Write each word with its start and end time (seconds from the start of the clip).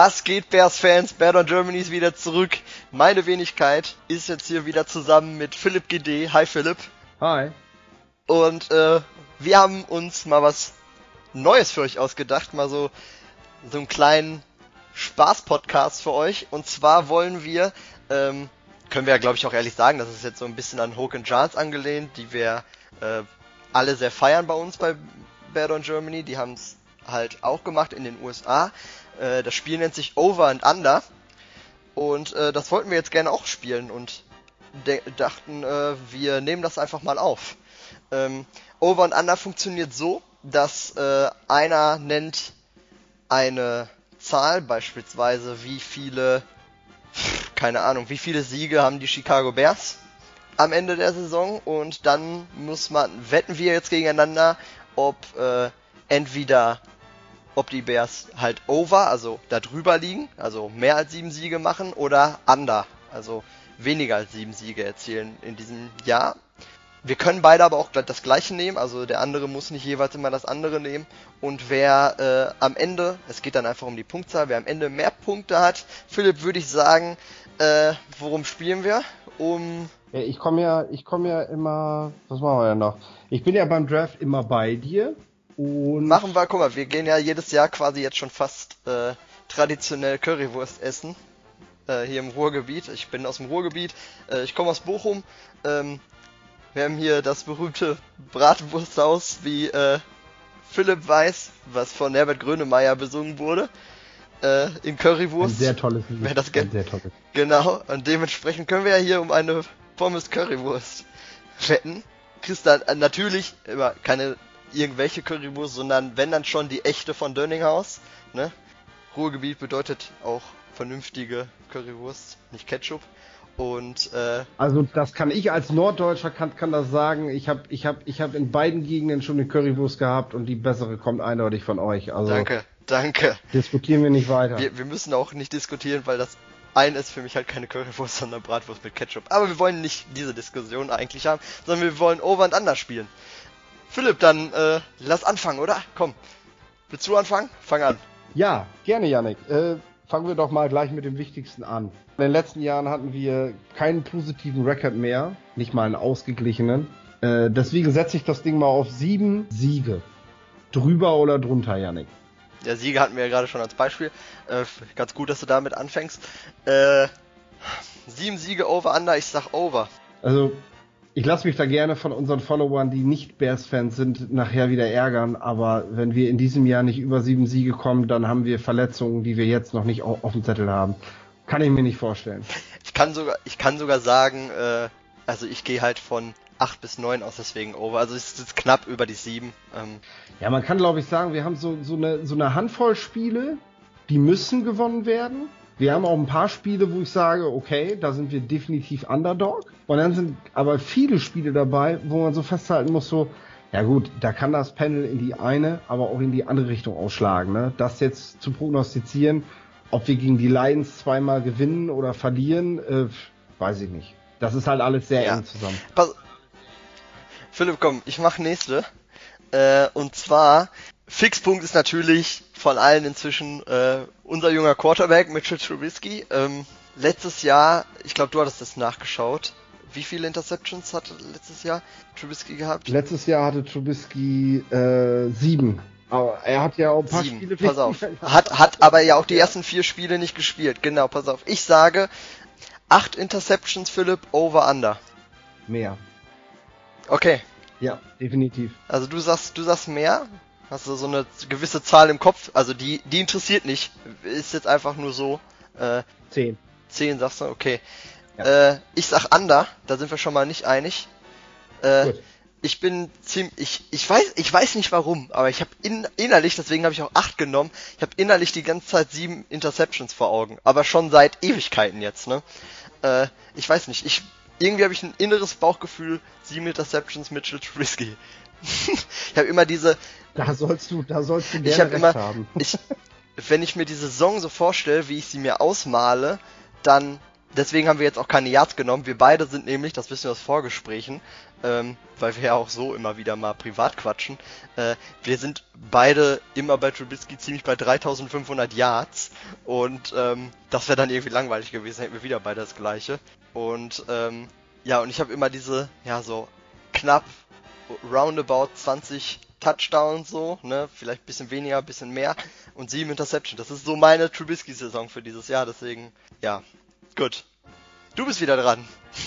Was 0.00 0.22
geht, 0.22 0.50
Bears-Fans? 0.50 1.14
Bad 1.14 1.34
on 1.34 1.44
Germany 1.44 1.78
ist 1.78 1.90
wieder 1.90 2.14
zurück. 2.14 2.58
Meine 2.92 3.26
Wenigkeit 3.26 3.96
ist 4.06 4.28
jetzt 4.28 4.46
hier 4.46 4.64
wieder 4.64 4.86
zusammen 4.86 5.38
mit 5.38 5.56
Philipp 5.56 5.88
GD. 5.88 6.30
Hi 6.32 6.46
Philipp. 6.46 6.76
Hi. 7.20 7.50
Und 8.28 8.70
äh, 8.70 9.00
wir 9.40 9.58
haben 9.58 9.82
uns 9.82 10.24
mal 10.24 10.40
was 10.40 10.74
Neues 11.32 11.72
für 11.72 11.80
euch 11.80 11.98
ausgedacht. 11.98 12.54
Mal 12.54 12.68
so, 12.68 12.92
so 13.72 13.78
einen 13.78 13.88
kleinen 13.88 14.44
Spaß-Podcast 14.94 16.00
für 16.00 16.12
euch. 16.12 16.46
Und 16.52 16.68
zwar 16.68 17.08
wollen 17.08 17.42
wir, 17.42 17.72
ähm, 18.08 18.48
können 18.90 19.08
wir 19.08 19.14
ja 19.14 19.18
glaube 19.18 19.36
ich 19.36 19.46
auch 19.46 19.52
ehrlich 19.52 19.74
sagen, 19.74 19.98
das 19.98 20.10
ist 20.10 20.22
jetzt 20.22 20.38
so 20.38 20.44
ein 20.44 20.54
bisschen 20.54 20.78
an 20.78 20.96
Hoke 20.96 21.16
and 21.16 21.26
Giants 21.26 21.56
angelehnt, 21.56 22.16
die 22.16 22.32
wir 22.32 22.62
äh, 23.00 23.22
alle 23.72 23.96
sehr 23.96 24.12
feiern 24.12 24.46
bei 24.46 24.54
uns 24.54 24.76
bei 24.76 24.94
Bad 25.52 25.72
on 25.72 25.82
Germany. 25.82 26.22
Die 26.22 26.38
haben 26.38 26.52
es 26.52 26.76
halt 27.08 27.42
auch 27.42 27.64
gemacht 27.64 27.92
in 27.92 28.04
den 28.04 28.22
USA. 28.22 28.70
Äh, 29.20 29.42
das 29.42 29.54
Spiel 29.54 29.78
nennt 29.78 29.94
sich 29.94 30.16
Over 30.16 30.48
and 30.48 30.64
Under. 30.64 31.02
Und 31.94 32.32
äh, 32.34 32.52
das 32.52 32.70
wollten 32.70 32.90
wir 32.90 32.96
jetzt 32.96 33.10
gerne 33.10 33.30
auch 33.30 33.46
spielen 33.46 33.90
und 33.90 34.22
dachten, 35.16 35.64
äh, 35.64 35.94
wir 36.10 36.40
nehmen 36.40 36.62
das 36.62 36.78
einfach 36.78 37.02
mal 37.02 37.18
auf. 37.18 37.56
Ähm, 38.12 38.46
Over 38.80 39.04
and 39.04 39.14
Under 39.14 39.36
funktioniert 39.36 39.92
so, 39.92 40.22
dass 40.42 40.94
äh, 40.96 41.30
einer 41.48 41.98
nennt 41.98 42.52
eine 43.28 43.88
Zahl, 44.18 44.60
beispielsweise 44.60 45.62
wie 45.64 45.80
viele, 45.80 46.42
keine 47.54 47.80
Ahnung, 47.80 48.08
wie 48.08 48.18
viele 48.18 48.42
Siege 48.42 48.82
haben 48.82 49.00
die 49.00 49.08
Chicago 49.08 49.52
Bears 49.52 49.96
am 50.56 50.72
Ende 50.72 50.96
der 50.96 51.12
Saison 51.12 51.60
und 51.64 52.04
dann 52.04 52.46
muss 52.56 52.90
man, 52.90 53.10
wetten 53.30 53.58
wir 53.58 53.72
jetzt 53.72 53.90
gegeneinander, 53.90 54.56
ob 54.96 55.16
äh, 55.38 55.70
entweder 56.08 56.80
ob 57.58 57.70
die 57.70 57.82
Bears 57.82 58.28
halt 58.36 58.62
over, 58.68 59.08
also 59.08 59.40
da 59.48 59.58
drüber 59.58 59.98
liegen, 59.98 60.28
also 60.36 60.68
mehr 60.68 60.94
als 60.94 61.10
sieben 61.10 61.32
Siege 61.32 61.58
machen, 61.58 61.92
oder 61.92 62.38
under, 62.46 62.86
also 63.12 63.42
weniger 63.78 64.14
als 64.14 64.30
sieben 64.30 64.52
Siege 64.52 64.84
erzielen 64.84 65.36
in 65.42 65.56
diesem 65.56 65.90
Jahr. 66.04 66.36
Wir 67.02 67.16
können 67.16 67.42
beide 67.42 67.64
aber 67.64 67.78
auch 67.78 67.90
das 67.90 68.22
gleiche 68.22 68.54
nehmen, 68.54 68.78
also 68.78 69.06
der 69.06 69.20
andere 69.20 69.48
muss 69.48 69.72
nicht 69.72 69.84
jeweils 69.84 70.14
immer 70.14 70.30
das 70.30 70.44
andere 70.44 70.78
nehmen. 70.78 71.04
Und 71.40 71.68
wer 71.68 72.54
äh, 72.60 72.64
am 72.64 72.76
Ende, 72.76 73.18
es 73.28 73.42
geht 73.42 73.56
dann 73.56 73.66
einfach 73.66 73.88
um 73.88 73.96
die 73.96 74.04
Punktzahl, 74.04 74.48
wer 74.48 74.58
am 74.58 74.66
Ende 74.66 74.88
mehr 74.88 75.10
Punkte 75.10 75.58
hat, 75.58 75.84
Philipp, 76.06 76.42
würde 76.42 76.60
ich 76.60 76.68
sagen, 76.68 77.16
äh, 77.58 77.92
worum 78.20 78.44
spielen 78.44 78.84
wir? 78.84 79.02
Um. 79.38 79.90
Ich 80.12 80.38
komme 80.38 80.62
ja, 80.62 80.84
ich 80.90 81.04
komme 81.04 81.28
ja 81.28 81.42
immer, 81.42 82.12
was 82.28 82.40
machen 82.40 82.58
wir 82.60 82.66
ja 82.68 82.74
noch? 82.76 82.98
Ich 83.30 83.42
bin 83.42 83.56
ja 83.56 83.64
beim 83.64 83.88
Draft 83.88 84.20
immer 84.22 84.44
bei 84.44 84.76
dir. 84.76 85.16
Und 85.58 86.06
Machen 86.06 86.36
wir, 86.36 86.46
guck 86.46 86.60
mal, 86.60 86.76
wir 86.76 86.86
gehen 86.86 87.04
ja 87.04 87.18
jedes 87.18 87.50
Jahr 87.50 87.68
quasi 87.68 88.00
jetzt 88.00 88.16
schon 88.16 88.30
fast 88.30 88.76
äh, 88.86 89.14
traditionell 89.48 90.16
Currywurst 90.16 90.80
essen. 90.80 91.16
Äh, 91.88 92.04
hier 92.04 92.20
im 92.20 92.28
Ruhrgebiet. 92.28 92.88
Ich 92.88 93.08
bin 93.08 93.26
aus 93.26 93.38
dem 93.38 93.46
Ruhrgebiet. 93.46 93.92
Äh, 94.30 94.44
ich 94.44 94.54
komme 94.54 94.70
aus 94.70 94.78
Bochum. 94.78 95.24
Ähm, 95.64 95.98
wir 96.74 96.84
haben 96.84 96.96
hier 96.96 97.22
das 97.22 97.42
berühmte 97.42 97.96
Bratwursthaus, 98.32 99.40
wie 99.42 99.66
äh, 99.66 99.98
Philipp 100.70 101.08
weiß, 101.08 101.50
was 101.72 101.92
von 101.92 102.14
Herbert 102.14 102.38
Grönemeyer 102.38 102.94
besungen 102.94 103.40
wurde. 103.40 103.68
Äh, 104.44 104.68
in 104.84 104.96
Currywurst. 104.96 105.56
Ein 105.56 105.58
sehr 105.58 105.76
tolles 105.76 106.04
Lied. 106.08 106.18
Wer 106.22 106.34
das 106.34 106.54
Ein 106.54 106.70
sehr 106.70 106.86
tolles. 106.86 107.10
Genau, 107.32 107.82
und 107.88 108.06
dementsprechend 108.06 108.68
können 108.68 108.84
wir 108.84 108.96
ja 108.96 109.04
hier 109.04 109.20
um 109.20 109.32
eine 109.32 109.62
Pommes 109.96 110.30
Currywurst 110.30 111.04
wetten. 111.66 112.04
Kriegst 112.42 112.64
dann 112.64 112.82
äh, 112.82 112.94
natürlich 112.94 113.54
immer 113.64 113.90
keine 114.04 114.36
irgendwelche 114.72 115.22
Currywurst, 115.22 115.74
sondern 115.74 116.16
wenn 116.16 116.30
dann 116.30 116.44
schon 116.44 116.68
die 116.68 116.84
echte 116.84 117.14
von 117.14 117.34
Dönninghaus. 117.34 118.00
Ne? 118.32 118.52
Ruhrgebiet 119.16 119.58
bedeutet 119.58 120.10
auch 120.24 120.42
vernünftige 120.74 121.48
Currywurst, 121.70 122.38
nicht 122.52 122.66
Ketchup. 122.66 123.00
Und 123.56 124.12
äh, 124.12 124.44
also 124.56 124.82
das 124.94 125.12
kann 125.12 125.32
ich 125.32 125.50
als 125.50 125.70
Norddeutscher 125.70 126.30
kann, 126.30 126.54
kann 126.54 126.70
das 126.70 126.92
sagen. 126.92 127.28
Ich 127.28 127.48
habe 127.48 127.64
ich 127.70 127.86
hab, 127.86 128.06
ich 128.06 128.20
hab 128.20 128.34
in 128.34 128.52
beiden 128.52 128.84
Gegenden 128.84 129.20
schon 129.20 129.36
eine 129.36 129.48
Currywurst 129.48 129.98
gehabt 129.98 130.32
und 130.32 130.46
die 130.46 130.54
bessere 130.54 130.96
kommt 130.96 131.20
eindeutig 131.20 131.64
von 131.64 131.80
euch. 131.80 132.14
Also 132.14 132.30
danke, 132.30 132.62
danke. 132.86 133.36
Diskutieren 133.52 134.04
wir 134.04 134.10
nicht 134.10 134.28
weiter. 134.28 134.58
Wir, 134.58 134.78
wir 134.78 134.84
müssen 134.84 135.12
auch 135.12 135.32
nicht 135.32 135.52
diskutieren, 135.52 136.02
weil 136.04 136.18
das 136.18 136.36
eine 136.74 137.00
ist 137.00 137.10
für 137.10 137.22
mich 137.22 137.34
halt 137.34 137.48
keine 137.48 137.66
Currywurst, 137.66 138.18
sondern 138.18 138.42
Bratwurst 138.42 138.84
mit 138.84 138.94
Ketchup. 138.94 139.24
Aber 139.30 139.48
wir 139.48 139.58
wollen 139.58 139.80
nicht 139.80 140.06
diese 140.16 140.34
Diskussion 140.34 140.90
eigentlich 140.90 141.26
haben, 141.26 141.40
sondern 141.66 141.84
wir 141.84 141.98
wollen 141.98 142.20
Over 142.20 142.44
and 142.44 142.54
Under 142.54 142.76
spielen. 142.76 143.08
Philipp, 143.88 144.18
dann 144.18 144.52
äh, 144.52 144.80
lass 144.98 145.24
anfangen, 145.24 145.58
oder? 145.58 145.82
Komm. 145.94 146.14
Willst 146.90 147.06
du 147.06 147.16
anfangen? 147.16 147.48
Fang 147.60 147.82
an. 147.82 147.98
Ja, 148.34 148.66
gerne, 148.84 149.06
Yannick. 149.06 149.38
Äh, 149.48 149.76
fangen 150.06 150.26
wir 150.26 150.34
doch 150.34 150.50
mal 150.50 150.68
gleich 150.68 150.90
mit 150.90 151.04
dem 151.04 151.18
Wichtigsten 151.18 151.64
an. 151.64 151.90
In 152.16 152.22
den 152.22 152.32
letzten 152.32 152.60
Jahren 152.62 152.88
hatten 152.88 153.12
wir 153.12 153.54
keinen 153.76 154.02
positiven 154.02 154.64
Rekord 154.64 154.94
mehr, 154.94 155.36
nicht 155.56 155.74
mal 155.74 155.84
einen 155.84 155.94
ausgeglichenen. 155.94 156.88
Äh, 157.20 157.50
deswegen 157.50 157.92
setze 157.92 158.16
ich 158.16 158.24
das 158.24 158.42
Ding 158.42 158.58
mal 158.58 158.66
auf 158.66 158.90
sieben 158.90 159.46
Siege. 159.50 160.02
Drüber 160.72 161.16
oder 161.16 161.38
drunter, 161.38 161.76
Yannick? 161.76 162.06
Ja, 162.64 162.76
Siege 162.76 163.00
hatten 163.00 163.16
wir 163.16 163.24
ja 163.24 163.30
gerade 163.30 163.46
schon 163.46 163.60
als 163.60 163.74
Beispiel. 163.74 164.10
Äh, 164.48 164.64
ganz 164.96 165.14
gut, 165.14 165.30
dass 165.30 165.40
du 165.40 165.46
damit 165.46 165.74
anfängst. 165.74 166.20
Äh, 166.64 167.08
sieben 168.06 168.36
Siege 168.38 168.68
over 168.68 168.94
under, 168.94 169.16
ich 169.16 169.26
sag 169.26 169.52
over. 169.52 169.88
Also 170.22 170.52
ich 171.18 171.26
lasse 171.26 171.48
mich 171.48 171.56
da 171.56 171.66
gerne 171.66 171.96
von 171.96 172.12
unseren 172.12 172.38
Followern, 172.38 172.92
die 172.92 173.02
nicht 173.02 173.38
Bears-Fans 173.38 173.96
sind, 173.96 174.32
nachher 174.32 174.70
wieder 174.70 174.86
ärgern. 174.86 175.34
Aber 175.34 175.86
wenn 175.90 176.14
wir 176.14 176.30
in 176.30 176.38
diesem 176.38 176.64
Jahr 176.64 176.84
nicht 176.84 177.00
über 177.00 177.22
sieben 177.22 177.48
Siege 177.48 177.72
kommen, 177.72 178.06
dann 178.06 178.28
haben 178.28 178.44
wir 178.44 178.60
Verletzungen, 178.60 179.24
die 179.24 179.36
wir 179.36 179.44
jetzt 179.44 179.74
noch 179.74 179.82
nicht 179.82 180.02
auf 180.02 180.30
dem 180.30 180.44
Zettel 180.44 180.70
haben. 180.70 180.94
Kann 181.48 181.60
ich 181.60 181.70
mir 181.70 181.82
nicht 181.82 181.96
vorstellen. 181.96 182.44
Ich 182.84 182.94
kann 182.94 183.14
sogar, 183.14 183.34
ich 183.44 183.58
kann 183.58 183.78
sogar 183.78 183.98
sagen, 183.98 184.48
äh, 184.50 184.88
also 185.26 185.46
ich 185.46 185.64
gehe 185.64 185.82
halt 185.82 185.98
von 185.98 186.34
8 186.58 186.80
bis 186.80 186.98
9 186.98 187.24
aus, 187.24 187.34
deswegen 187.36 187.74
over. 187.74 187.98
Also 187.98 188.14
es 188.14 188.38
ist 188.38 188.54
knapp 188.54 188.86
über 188.86 189.04
die 189.04 189.14
7. 189.14 189.52
Ähm. 189.74 189.96
Ja, 190.38 190.50
man 190.50 190.62
kann 190.62 190.78
glaube 190.78 191.00
ich 191.00 191.06
sagen, 191.06 191.32
wir 191.32 191.42
haben 191.42 191.56
so, 191.56 191.78
so, 191.82 191.96
eine, 191.96 192.26
so 192.28 192.36
eine 192.36 192.54
Handvoll 192.54 192.94
Spiele, 192.94 193.58
die 194.08 194.18
müssen 194.18 194.64
gewonnen 194.64 195.04
werden. 195.04 195.48
Wir 195.78 195.94
haben 195.94 196.04
auch 196.04 196.18
ein 196.18 196.26
paar 196.26 196.48
Spiele, 196.48 196.92
wo 196.92 197.00
ich 197.00 197.10
sage, 197.10 197.46
okay, 197.46 197.96
da 198.00 198.12
sind 198.12 198.32
wir 198.32 198.40
definitiv 198.40 199.08
Underdog. 199.08 199.62
Und 199.86 199.98
dann 199.98 200.14
sind 200.14 200.36
aber 200.54 200.78
viele 200.78 201.20
Spiele 201.20 201.52
dabei, 201.52 201.98
wo 202.04 202.22
man 202.24 202.34
so 202.34 202.42
festhalten 202.42 202.92
muss, 202.92 203.08
so, 203.08 203.28
ja 203.72 203.82
gut, 203.82 204.10
da 204.20 204.32
kann 204.32 204.52
das 204.52 204.74
Panel 204.74 205.04
in 205.04 205.18
die 205.18 205.34
eine, 205.34 205.80
aber 205.88 206.10
auch 206.10 206.20
in 206.20 206.32
die 206.32 206.44
andere 206.46 206.68
Richtung 206.68 206.96
ausschlagen. 206.96 207.52
Ne? 207.52 207.72
Das 207.76 208.00
jetzt 208.00 208.42
zu 208.42 208.50
prognostizieren, 208.50 209.44
ob 209.90 210.08
wir 210.08 210.16
gegen 210.16 210.36
die 210.36 210.48
Lions 210.48 210.98
zweimal 210.98 211.42
gewinnen 211.42 211.90
oder 211.90 212.12
verlieren, 212.12 212.78
äh, 212.78 213.08
weiß 213.58 213.80
ich 213.82 213.90
nicht. 213.90 214.14
Das 214.40 214.54
ist 214.54 214.66
halt 214.66 214.80
alles 214.80 215.08
sehr 215.08 215.22
ja. 215.22 215.36
eng 215.36 215.44
zusammen. 215.44 215.78
Pass 215.94 216.14
Philipp, 217.50 217.78
komm, 217.80 218.02
ich 218.04 218.18
mach 218.18 218.38
nächste. 218.38 218.84
Äh, 219.50 219.88
und 219.94 220.14
zwar, 220.14 220.68
Fixpunkt 221.08 221.64
ist 221.64 221.74
natürlich 221.74 222.42
von 222.52 222.76
allen 222.76 223.04
inzwischen 223.04 223.66
äh, 223.66 224.00
unser 224.24 224.50
junger 224.50 224.74
Quarterback 224.74 225.30
Mitchell 225.30 225.58
Trubisky. 225.58 226.26
Ähm, 226.30 226.66
letztes 226.96 227.42
Jahr, 227.42 227.86
ich 228.04 228.14
glaube, 228.14 228.30
du 228.30 228.40
hattest 228.40 228.60
das 228.60 228.76
nachgeschaut. 228.76 229.52
Wie 229.94 230.02
viele 230.02 230.26
Interceptions 230.26 230.92
hatte 230.92 231.14
letztes 231.32 231.62
Jahr 231.62 231.82
Trubisky 232.20 232.56
gehabt? 232.56 232.88
Letztes 232.88 233.24
Jahr 233.26 233.46
hatte 233.46 233.64
Trubisky 233.64 234.58
äh, 234.70 235.30
sieben. 235.30 235.80
Aber 236.10 236.38
er 236.44 236.62
hat 236.62 236.76
ja 236.76 236.90
auch 236.90 237.02
ein 237.02 237.08
paar 237.08 237.22
sieben. 237.22 237.36
Spiele. 237.36 237.56
Pass 237.56 237.78
auf. 237.78 238.02
Hat, 238.22 238.58
hat 238.58 238.82
aber 238.82 239.00
ja 239.00 239.16
auch 239.16 239.26
die 239.26 239.38
ersten 239.38 239.62
vier 239.62 239.82
Spiele 239.82 240.18
nicht 240.18 240.34
gespielt. 240.34 240.82
Genau, 240.82 241.08
pass 241.08 241.26
auf. 241.26 241.40
Ich 241.46 241.62
sage 241.62 242.08
acht 242.88 243.16
Interceptions, 243.16 243.88
Philipp, 243.88 244.20
over 244.32 244.68
under. 244.68 244.98
Mehr. 245.66 245.96
Okay. 247.08 247.40
Ja, 247.80 248.00
definitiv. 248.20 248.72
Also 248.88 249.06
du 249.06 249.18
sagst, 249.18 249.56
du 249.56 249.62
sagst 249.62 249.88
mehr. 249.88 250.26
Hast 250.70 250.86
du 250.86 250.96
so 250.96 251.06
eine 251.06 251.26
gewisse 251.48 251.82
Zahl 251.82 252.10
im 252.10 252.18
Kopf? 252.18 252.50
Also 252.54 252.74
die, 252.74 253.00
die 253.06 253.20
interessiert 253.20 253.64
nicht. 253.64 253.90
Ist 254.22 254.52
jetzt 254.52 254.66
einfach 254.66 254.96
nur 254.96 255.12
so. 255.12 255.40
Äh, 255.78 256.02
zehn. 256.30 256.58
Zehn 256.88 257.18
sagst 257.18 257.40
du, 257.40 257.46
okay. 257.46 257.80
Ja. 258.36 258.72
Äh, 258.72 258.80
ich 258.94 259.06
sag 259.06 259.34
Under, 259.34 259.66
da 259.86 259.96
sind 259.96 260.10
wir 260.10 260.18
schon 260.18 260.34
mal 260.34 260.46
nicht 260.46 260.64
einig. 260.64 261.08
Äh, 261.82 262.12
ich 262.60 262.80
bin 262.80 263.10
ziemlich, 263.22 263.54
ich, 263.56 263.84
ich 263.90 264.10
weiß, 264.10 264.32
ich 264.36 264.52
weiß 264.52 264.74
nicht 264.74 264.90
warum, 264.90 265.30
aber 265.32 265.48
ich 265.48 265.60
habe 265.60 265.70
in, 265.82 266.06
innerlich, 266.16 266.56
deswegen 266.56 266.84
habe 266.84 266.92
ich 266.92 267.02
auch 267.02 267.12
acht 267.14 267.38
genommen. 267.38 267.70
Ich 267.96 268.02
habe 268.02 268.12
innerlich 268.16 268.52
die 268.52 268.62
ganze 268.62 268.88
Zeit 268.88 269.12
sieben 269.12 269.46
Interceptions 269.48 270.12
vor 270.12 270.30
Augen, 270.30 270.58
aber 270.64 270.84
schon 270.84 271.10
seit 271.10 271.38
Ewigkeiten 271.42 272.02
jetzt, 272.02 272.26
ne? 272.26 272.42
Äh, 273.02 273.28
ich 273.54 273.68
weiß 273.68 273.88
nicht, 273.88 274.04
ich 274.04 274.22
irgendwie 274.58 274.82
habe 274.82 274.92
ich 274.92 275.04
ein 275.04 275.14
inneres 275.18 275.54
Bauchgefühl, 275.54 276.20
sieben 276.42 276.66
Interceptions 276.66 277.30
Mitchell 277.30 277.60
Trubisky. 277.60 278.16
Ich 278.62 279.36
habe 279.36 279.48
immer 279.48 279.66
diese, 279.66 279.96
da 280.34 280.54
sollst 280.54 280.90
du, 280.90 281.02
da 281.02 281.22
sollst 281.22 281.54
du 281.54 281.60
gerne 281.60 281.70
ich 281.70 281.80
hab 281.80 281.92
immer, 281.92 282.14
haben. 282.14 282.48
ich, 282.58 282.78
wenn 283.48 283.62
ich 283.62 283.76
mir 283.76 283.84
die 283.84 283.94
Saison 283.94 284.40
so 284.40 284.48
vorstelle, 284.48 285.08
wie 285.08 285.18
ich 285.18 285.26
sie 285.26 285.38
mir 285.38 285.60
ausmale, 285.60 286.38
dann 286.82 287.18
deswegen 287.56 287.88
haben 287.88 287.98
wir 287.98 288.06
jetzt 288.06 288.18
auch 288.18 288.28
keine 288.28 288.48
Yards 288.48 288.76
genommen. 288.76 289.06
Wir 289.06 289.16
beide 289.16 289.46
sind 289.46 289.66
nämlich, 289.66 289.92
das 289.92 290.10
wissen 290.10 290.24
wir 290.24 290.32
aus 290.32 290.40
Vorgesprächen, 290.40 291.20
ähm, 291.62 291.96
weil 292.18 292.36
wir 292.36 292.42
ja 292.42 292.54
auch 292.54 292.68
so 292.68 292.94
immer 292.94 293.16
wieder 293.16 293.36
mal 293.36 293.54
privat 293.54 293.96
quatschen, 293.96 294.38
äh, 294.76 294.96
wir 295.22 295.38
sind 295.38 295.64
beide 295.90 296.40
immer 296.54 296.78
bei 296.78 296.90
Trubisky 296.90 297.36
ziemlich 297.38 297.64
bei 297.64 297.76
3500 297.76 298.72
Yards 298.74 299.30
und 299.64 300.14
ähm, 300.16 300.50
das 300.70 300.88
wäre 300.88 300.96
dann 300.96 301.10
irgendwie 301.10 301.30
langweilig 301.30 301.72
gewesen, 301.72 302.02
hätten 302.02 302.14
wir 302.14 302.22
wieder 302.22 302.40
beide 302.40 302.60
das 302.60 302.76
gleiche. 302.76 303.18
Und 303.54 304.04
ähm, 304.08 304.46
ja, 304.84 305.00
und 305.00 305.10
ich 305.10 305.20
habe 305.20 305.32
immer 305.32 305.50
diese, 305.50 305.88
ja, 306.04 306.22
so 306.22 306.48
knapp 306.92 307.24
roundabout 308.10 308.68
20 308.74 309.40
Touchdowns 309.60 310.28
so, 310.28 310.58
ne, 310.62 310.88
vielleicht 310.94 311.26
bisschen 311.26 311.50
weniger, 311.50 311.82
bisschen 311.82 312.10
mehr 312.10 312.36
und 312.74 312.90
sieben 312.90 313.10
Interceptions. 313.10 313.58
Das 313.58 313.70
ist 313.70 313.84
so 313.84 313.96
meine 313.96 314.30
Trubisky-Saison 314.30 315.08
für 315.08 315.22
dieses 315.22 315.48
Jahr, 315.48 315.66
deswegen, 315.66 316.12
ja, 316.42 316.62
gut. 317.16 317.44
Du 318.14 318.24
bist 318.26 318.40
wieder 318.40 318.56
dran. 318.56 318.84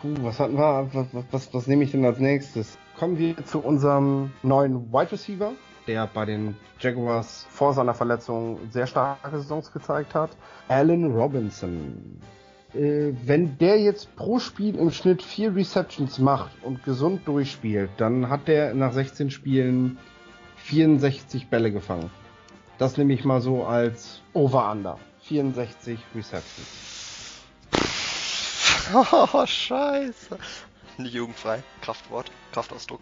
Puh, 0.00 0.14
was 0.22 0.38
hatten 0.38 0.56
wir? 0.56 0.88
Was, 0.92 1.24
was, 1.30 1.54
was 1.54 1.66
nehme 1.66 1.84
ich 1.84 1.90
denn 1.90 2.04
als 2.04 2.18
nächstes? 2.18 2.78
Kommen 2.98 3.18
wir 3.18 3.44
zu 3.44 3.60
unserem 3.60 4.32
neuen 4.42 4.92
Wide 4.92 5.12
Receiver, 5.12 5.52
der 5.86 6.06
bei 6.06 6.24
den 6.24 6.56
Jaguars 6.78 7.46
vor 7.50 7.74
seiner 7.74 7.94
Verletzung 7.94 8.58
sehr 8.70 8.86
starke 8.86 9.30
Saisons 9.38 9.72
gezeigt 9.72 10.14
hat. 10.14 10.30
Allen 10.68 11.12
Robinson. 11.14 12.20
Äh, 12.74 13.12
wenn 13.24 13.58
der 13.58 13.80
jetzt 13.80 14.14
pro 14.16 14.38
Spiel 14.38 14.76
im 14.76 14.90
Schnitt 14.90 15.22
vier 15.22 15.54
Receptions 15.54 16.18
macht 16.18 16.52
und 16.62 16.84
gesund 16.84 17.26
durchspielt, 17.26 17.90
dann 17.96 18.28
hat 18.28 18.48
der 18.48 18.74
nach 18.74 18.92
16 18.92 19.30
Spielen 19.30 19.98
64 20.56 21.48
Bälle 21.48 21.72
gefangen. 21.72 22.10
Das 22.78 22.96
nehme 22.96 23.12
ich 23.12 23.24
mal 23.24 23.40
so 23.40 23.64
als 23.64 24.22
Over-Under. 24.32 24.98
64 25.22 25.98
Receptions. 26.14 26.68
Oh, 28.92 29.46
scheiße. 29.46 30.36
Nicht 30.98 31.14
jugendfrei. 31.14 31.62
Kraftwort. 31.80 32.32
Kraftausdruck. 32.50 33.00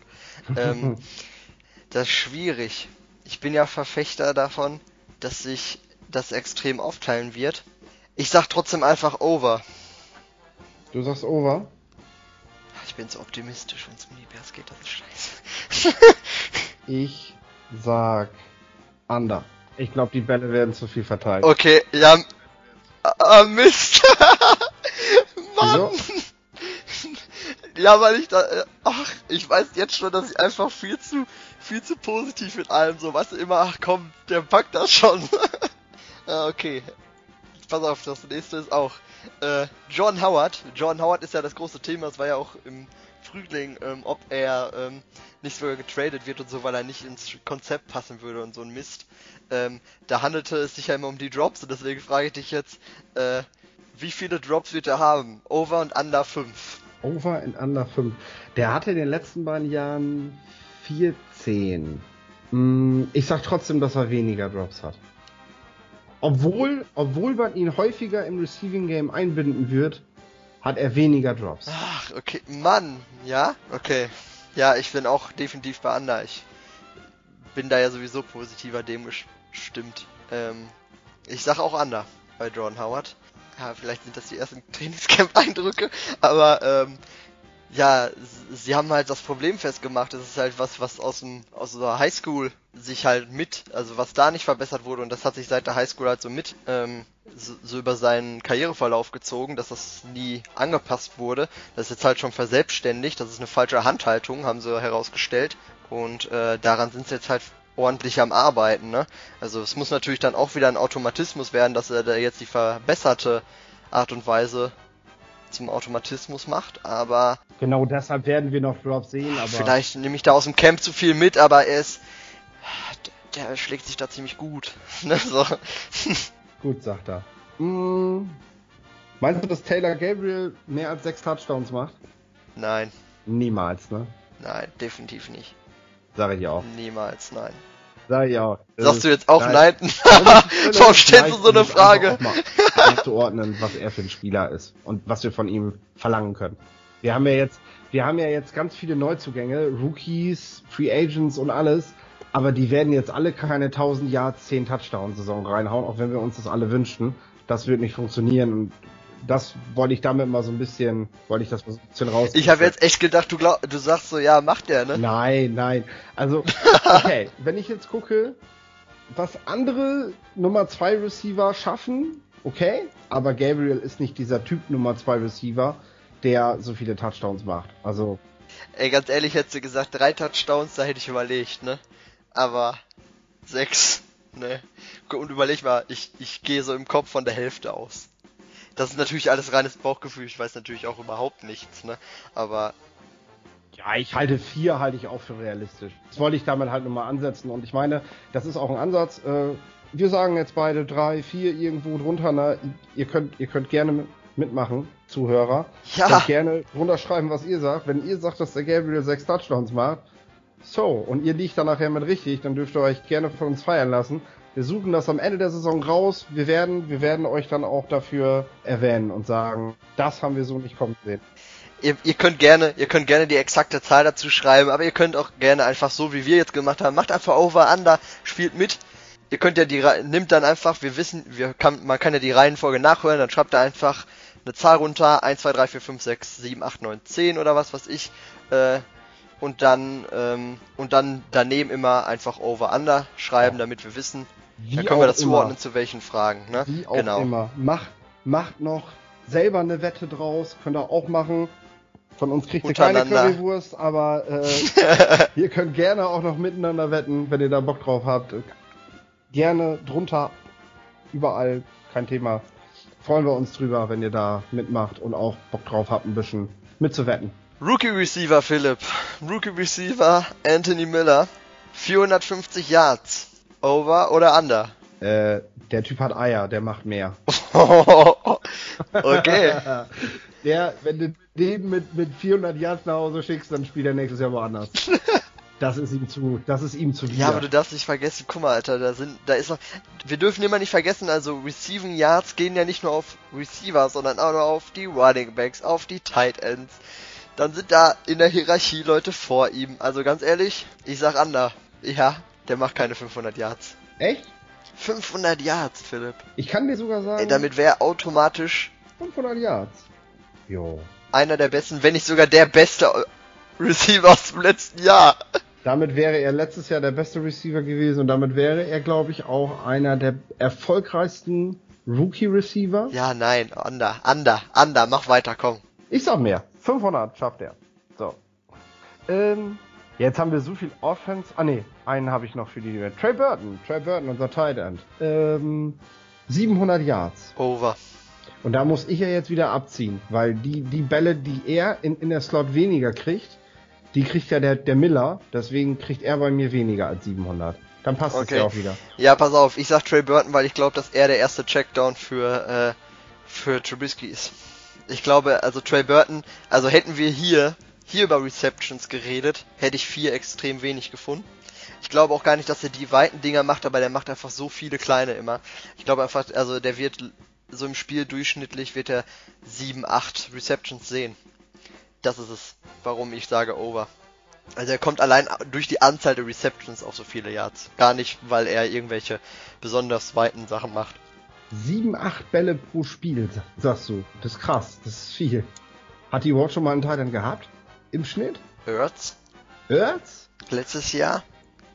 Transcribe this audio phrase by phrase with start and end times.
[0.55, 0.97] Ähm,
[1.91, 2.89] das ist schwierig.
[3.25, 4.81] Ich bin ja Verfechter davon,
[5.21, 5.81] dass sich
[6.11, 7.65] das extrem aufteilen wird.
[8.19, 9.63] Ich sag trotzdem einfach over.
[10.93, 11.69] Du sagst over?
[12.85, 14.89] Ich bin so optimistisch, wenn es um die Bears geht, das ist
[15.79, 15.97] scheiße.
[16.89, 17.35] ich
[17.81, 18.31] sag
[19.07, 19.45] under.
[19.77, 21.45] Ich glaube, die Bälle werden zu viel verteilt.
[21.45, 22.19] Okay, ja.
[23.05, 24.03] Ah, Mist.
[25.57, 25.93] Mann!
[27.77, 28.43] ja, weil ich da.
[28.43, 31.25] Äh, ach, ich weiß jetzt schon, dass ich einfach viel zu
[31.61, 35.23] viel zu positiv mit allem so, weißt du, immer, ach komm, der packt das schon.
[36.27, 36.83] okay.
[37.69, 38.93] Pass auf, das nächste ist auch.
[39.41, 40.65] Äh, John Howard.
[40.75, 42.87] John Howard ist ja das große Thema, das war ja auch im
[43.23, 45.03] Frühling, ähm, ob er ähm,
[45.43, 48.63] nicht sogar getradet wird und so, weil er nicht ins Konzept passen würde und so
[48.63, 49.07] ein Mist.
[49.51, 52.51] Ähm, da handelte es sich ja immer um die Drops und deswegen frage ich dich
[52.51, 52.81] jetzt,
[53.15, 53.43] äh,
[53.99, 55.43] wie viele Drops wird er haben?
[55.49, 56.81] Over und Under 5.
[57.03, 58.15] Over und Under 5.
[58.57, 60.39] Der hatte in den letzten beiden Jahren
[60.85, 62.01] 14.
[62.51, 64.95] Hm, ich sag trotzdem, dass er weniger Drops hat.
[66.21, 70.03] Obwohl, obwohl man ihn häufiger im Receiving Game einbinden wird,
[70.61, 71.67] hat er weniger Drops.
[71.71, 72.41] Ach, okay.
[72.49, 73.55] Mann, ja?
[73.73, 74.09] Okay.
[74.57, 76.25] Ja, ich bin auch definitiv bei Under.
[76.25, 76.43] Ich
[77.55, 79.07] bin da ja sowieso positiver dem
[79.53, 80.07] gestimmt.
[80.33, 80.67] Ähm,
[81.29, 82.05] ich sag auch Under
[82.39, 83.15] bei Jordan Howard
[83.59, 85.91] ja, vielleicht sind das die ersten Trainingscamp-Eindrücke,
[86.21, 86.99] aber ähm,
[87.71, 88.09] ja,
[88.53, 90.15] sie haben halt das Problem festgemacht.
[90.15, 94.13] Das ist halt was, was aus dem aus der Highschool sich halt mit, also was
[94.13, 97.05] da nicht verbessert wurde und das hat sich seit der Highschool halt so mit ähm,
[97.37, 101.49] so, so über seinen Karriereverlauf gezogen, dass das nie angepasst wurde.
[101.77, 103.21] Das ist jetzt halt schon verselbstständigt.
[103.21, 105.57] Das ist eine falsche Handhaltung, haben sie herausgestellt
[105.91, 107.43] und äh, daran sind sie jetzt halt
[107.77, 108.91] ordentlich am Arbeiten.
[108.91, 109.07] Ne?
[109.41, 112.47] Also es muss natürlich dann auch wieder ein Automatismus werden, dass er da jetzt die
[112.47, 113.43] verbesserte
[113.91, 114.73] Art und Weise
[115.51, 117.39] zum Automatismus macht, aber...
[117.61, 119.49] Genau deshalb werden wir noch Drops sehen, aber...
[119.49, 122.01] Vielleicht nehme ich da aus dem Camp zu viel mit, aber er ist...
[123.35, 124.73] Der schlägt sich da ziemlich gut.
[125.03, 125.17] Ne?
[125.17, 125.45] So.
[126.63, 127.23] gut, sagt er.
[127.59, 128.29] Mm,
[129.21, 131.95] meinst du, dass Taylor Gabriel mehr als sechs Touchdowns macht?
[132.57, 132.91] Nein.
[133.27, 134.07] Niemals, ne?
[134.41, 135.55] Nein, definitiv nicht.
[136.17, 136.65] Sage ich auch.
[136.77, 137.53] Niemals, nein.
[138.09, 138.59] Sag ich auch.
[138.77, 139.77] Sagst du jetzt auch nein?
[139.81, 139.91] nein?
[140.79, 142.19] Warum stellst du so eine Frage?
[142.77, 146.57] einzuordnen, was er für ein Spieler ist und was wir von ihm verlangen können.
[147.03, 151.51] Wir haben ja jetzt, wir haben ja jetzt ganz viele Neuzugänge, Rookies, Free Agents und
[151.51, 151.95] alles,
[152.33, 156.21] aber die werden jetzt alle keine 1000 Yards, 10 Touchdown Saison reinhauen, auch wenn wir
[156.21, 157.15] uns das alle wünschten.
[157.47, 158.73] Das wird nicht funktionieren und
[159.27, 162.09] das wollte ich damit mal so ein bisschen, wollte ich das mal so ein bisschen
[162.09, 162.31] raus.
[162.35, 164.99] Ich habe jetzt echt gedacht, du glaub, du sagst so, ja, macht der, ne?
[164.99, 165.85] Nein, nein.
[166.15, 166.45] Also,
[166.85, 168.35] okay, wenn ich jetzt gucke,
[169.17, 175.17] was andere Nummer 2 Receiver schaffen, okay, aber Gabriel ist nicht dieser Typ Nummer 2
[175.17, 175.77] Receiver,
[176.23, 177.71] der so viele Touchdowns macht.
[177.83, 178.19] Also.
[178.77, 181.79] Ey, ganz ehrlich, hättest du gesagt, drei Touchdowns, da hätte ich überlegt, ne?
[182.33, 182.79] Aber
[183.45, 184.03] sechs,
[184.35, 184.61] ne?
[185.13, 188.09] Und überleg mal, ich, ich gehe so im Kopf von der Hälfte aus
[188.79, 190.25] das ist natürlich alles reines Bauchgefühl.
[190.25, 191.99] Ich weiß natürlich auch überhaupt nichts, ne?
[192.35, 192.75] Aber.
[193.77, 195.93] Ja, ich halte vier, halte ich auch für realistisch.
[196.09, 197.51] Das wollte ich damit halt nochmal ansetzen.
[197.51, 199.19] Und ich meine, das ist auch ein Ansatz.
[199.25, 199.55] Äh,
[199.93, 202.33] wir sagen jetzt beide drei, vier irgendwo drunter.
[202.33, 202.57] Na,
[202.97, 204.07] ihr könnt, ihr könnt gerne
[204.39, 205.67] mitmachen, Zuhörer.
[205.97, 206.09] Ja.
[206.09, 207.87] Könnt gerne runterschreiben, was ihr sagt.
[207.87, 210.01] Wenn ihr sagt, dass der Gabriel sechs Touchdowns macht,
[210.63, 213.63] so, und ihr liegt dann nachher mit richtig, dann dürft ihr euch gerne von uns
[213.63, 214.23] feiern lassen.
[214.55, 216.27] Wir suchen das am Ende der Saison raus.
[216.31, 220.59] Wir werden, wir werden euch dann auch dafür erwähnen und sagen, das haben wir so
[220.59, 221.21] nicht kommen sehen.
[221.81, 225.15] Ihr, ihr, könnt gerne, ihr könnt gerne die exakte Zahl dazu schreiben, aber ihr könnt
[225.15, 228.79] auch gerne einfach so, wie wir jetzt gemacht haben, macht einfach over, under, spielt mit.
[229.31, 232.33] Ihr könnt ja die, nimmt dann einfach, wir wissen, wir kann, man kann ja die
[232.33, 234.07] Reihenfolge nachhören, dann schreibt ihr einfach
[234.45, 237.73] eine Zahl runter, 1, 2, 3, 4, 5, 6, 7, 8, 9, 10 oder was
[237.73, 238.11] weiß ich.
[238.51, 238.81] Äh,
[239.41, 243.65] und dann ähm, und dann daneben immer einfach over under schreiben, ja.
[243.65, 244.27] damit wir wissen.
[244.57, 246.51] Wie dann können wir das zuordnen zu welchen Fragen.
[246.51, 246.65] Ne?
[246.67, 247.21] Wie auch genau.
[247.21, 247.51] immer.
[247.57, 247.89] Macht,
[248.25, 248.89] macht noch
[249.29, 251.49] selber eine Wette draus, könnt ihr auch machen.
[252.17, 257.31] Von uns kriegt ihr keine Currywurst, aber äh, ihr könnt gerne auch noch miteinander wetten,
[257.31, 258.35] wenn ihr da Bock drauf habt.
[259.31, 260.31] Gerne drunter,
[261.13, 262.41] überall, kein Thema.
[263.09, 266.51] Freuen wir uns drüber, wenn ihr da mitmacht und auch Bock drauf habt, ein bisschen
[266.79, 267.31] mitzuwetten.
[267.59, 268.81] Rookie Receiver Philipp.
[269.27, 271.27] Rookie Receiver Anthony Miller.
[271.73, 273.31] 450 Yards.
[273.63, 274.69] Over oder under?
[275.01, 277.17] Äh, der Typ hat Eier, der macht mehr.
[278.93, 279.53] okay.
[280.45, 284.21] der, wenn du den mit, mit 400 Yards nach Hause schickst, dann spielt er nächstes
[284.21, 284.69] Jahr woanders.
[285.61, 287.19] Das ist ihm zu, das ist ihm zu wieder.
[287.19, 289.59] Ja, aber du darfst nicht vergessen, guck mal, Alter, da sind, da ist noch,
[290.05, 294.19] wir dürfen immer nicht vergessen, also Receiving Yards gehen ja nicht nur auf Receiver, sondern
[294.21, 296.75] auch nur auf die Running Backs, auf die Tight Ends
[297.39, 299.77] dann sind da in der Hierarchie Leute vor ihm.
[299.79, 301.53] Also ganz ehrlich, ich sag Ander.
[301.83, 302.17] Ja,
[302.49, 303.77] der macht keine 500 Yards.
[304.01, 304.25] Echt?
[304.75, 306.17] 500 Yards, Philipp.
[306.35, 307.21] Ich kann dir sogar sagen.
[307.21, 309.79] Ey, damit wäre automatisch 500 Yards.
[310.49, 310.81] Jo.
[311.13, 312.93] Einer der besten, wenn nicht sogar der beste
[313.61, 315.17] Receiver aus dem letzten Jahr.
[315.69, 319.27] Damit wäre er letztes Jahr der beste Receiver gewesen und damit wäre er, glaube ich,
[319.27, 322.89] auch einer der erfolgreichsten Rookie Receiver.
[322.91, 325.59] Ja, nein, Ander, Ander, Ander, mach weiter, komm.
[325.91, 326.45] Ich sag mehr.
[326.61, 327.55] 500 schafft er.
[327.99, 328.15] So.
[329.11, 329.59] Ähm,
[329.99, 331.35] jetzt haben wir so viel Offense.
[331.37, 332.91] Ah ne, einen habe ich noch für die.
[332.99, 333.61] Trey Burton.
[333.67, 334.81] Trey Burton, unser Tight End.
[335.03, 335.79] Ähm,
[336.29, 337.35] 700 Yards.
[337.37, 337.77] Over.
[338.43, 341.99] Und da muss ich ja jetzt wieder abziehen, weil die, die Bälle, die er in,
[341.99, 343.38] in der Slot weniger kriegt,
[343.99, 345.21] die kriegt ja der, der Miller.
[345.33, 347.57] Deswegen kriegt er bei mir weniger als 700.
[347.83, 348.25] Dann passt okay.
[348.35, 348.77] es ja auch wieder.
[348.97, 349.59] Ja, pass auf.
[349.59, 352.75] Ich sag Trey Burton, weil ich glaube, dass er der erste Checkdown für, äh,
[353.27, 354.33] für Trubisky ist
[354.89, 359.87] ich glaube, also Trey Burton, also hätten wir hier, hier über Receptions geredet, hätte ich
[359.87, 361.25] vier extrem wenig gefunden.
[361.83, 364.31] Ich glaube auch gar nicht, dass er die weiten Dinger macht, aber der macht einfach
[364.31, 365.41] so viele kleine immer.
[365.77, 367.13] Ich glaube einfach, also der wird
[367.51, 369.05] so im Spiel durchschnittlich wird er
[369.45, 371.17] 7, 8 Receptions sehen.
[372.03, 373.89] Das ist es, warum ich sage over.
[374.55, 377.71] Also er kommt allein durch die Anzahl der Receptions auf so viele Yards.
[377.77, 379.21] Gar nicht, weil er irgendwelche
[379.61, 380.95] besonders weiten Sachen macht.
[381.51, 384.05] 7, 8 Bälle pro Spiel, sagst du.
[384.23, 385.45] Das ist krass, das ist viel.
[386.11, 387.49] Hat die überhaupt schon mal einen Titan gehabt?
[387.91, 388.39] Im Schnitt?
[388.65, 389.17] Hört's?
[389.69, 390.29] Hört's?
[390.51, 391.23] Letztes Jahr?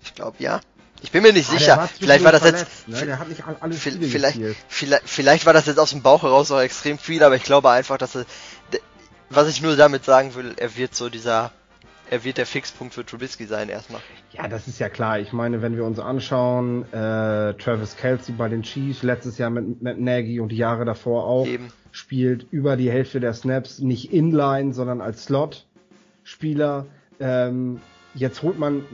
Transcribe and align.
Ich 0.03 0.15
glaube 0.15 0.38
ja. 0.39 0.62
Ich 1.01 1.12
bin 1.12 1.22
mir 1.22 1.34
nicht 1.34 1.50
ah, 1.50 1.58
sicher. 1.58 1.77
War 1.77 1.88
vielleicht 1.88 2.24
war 2.24 2.32
das 2.32 2.42
verletzt, 2.42 2.68
jetzt. 2.88 2.88
Ne? 2.88 3.06
Der 3.06 3.20
hat 3.20 3.27
nicht 3.27 3.44
alle 3.46 3.74
vielleicht, 3.74 4.39
vielleicht, 4.70 5.10
vielleicht 5.10 5.46
war 5.46 5.53
das 5.53 5.65
jetzt 5.65 5.77
aus 5.77 5.89
dem 5.89 6.01
Bauch 6.01 6.24
heraus 6.24 6.50
auch 6.51 6.62
extrem 6.62 6.98
viel, 6.98 7.24
aber 7.24 7.36
ich 7.36 7.44
glaube 7.44 7.70
einfach, 7.70 7.98
dass 7.98 8.15
er. 8.15 8.25
Was 9.34 9.50
ich 9.50 9.62
nur 9.62 9.75
damit 9.75 10.06
sagen 10.06 10.36
will, 10.36 10.54
er 10.58 10.78
wird 10.78 10.94
so 10.96 11.10
dieser 11.10 11.52
er 12.10 12.24
wird 12.24 12.38
der 12.38 12.46
Fixpunkt 12.46 12.94
für 12.94 13.04
Trubisky 13.04 13.46
sein 13.46 13.70
erstmal. 13.70 14.02
Ja, 14.34 14.48
das 14.48 14.68
ist 14.68 14.80
ja 14.80 14.90
klar. 14.90 15.20
Ich 15.20 15.34
meine, 15.34 15.63
wenn 15.63 15.75
wir 15.75 15.84
uns 15.84 16.00
anschauen, 16.00 16.84
äh, 16.92 17.54
Travis 17.56 17.96
Kelsey 17.96 18.36
bei 18.36 18.50
den 18.50 18.62
Chiefs, 18.62 19.02
letztes 19.02 19.40
Jahr 19.40 19.50
mit, 19.50 19.82
mit 19.82 20.00
Nagy 20.00 20.40
und 20.40 20.50
die 20.50 20.58
Jahre 20.58 20.86
davor 20.86 21.25
auch, 21.25 21.48
Eben. 21.48 21.70
spielt 21.92 22.46
über 22.52 22.78
die 22.78 22.92
Hälfte 22.92 23.20
der 23.20 23.34
Snaps 23.34 23.80
nicht 23.80 24.13
inline, 24.13 24.74
sondern 24.74 25.02
als 25.02 25.24
Slot-Spieler. 25.24 26.86
Ähm, 27.20 27.82
jetzt 28.13 28.44
holt 28.44 28.60
man 28.60 28.86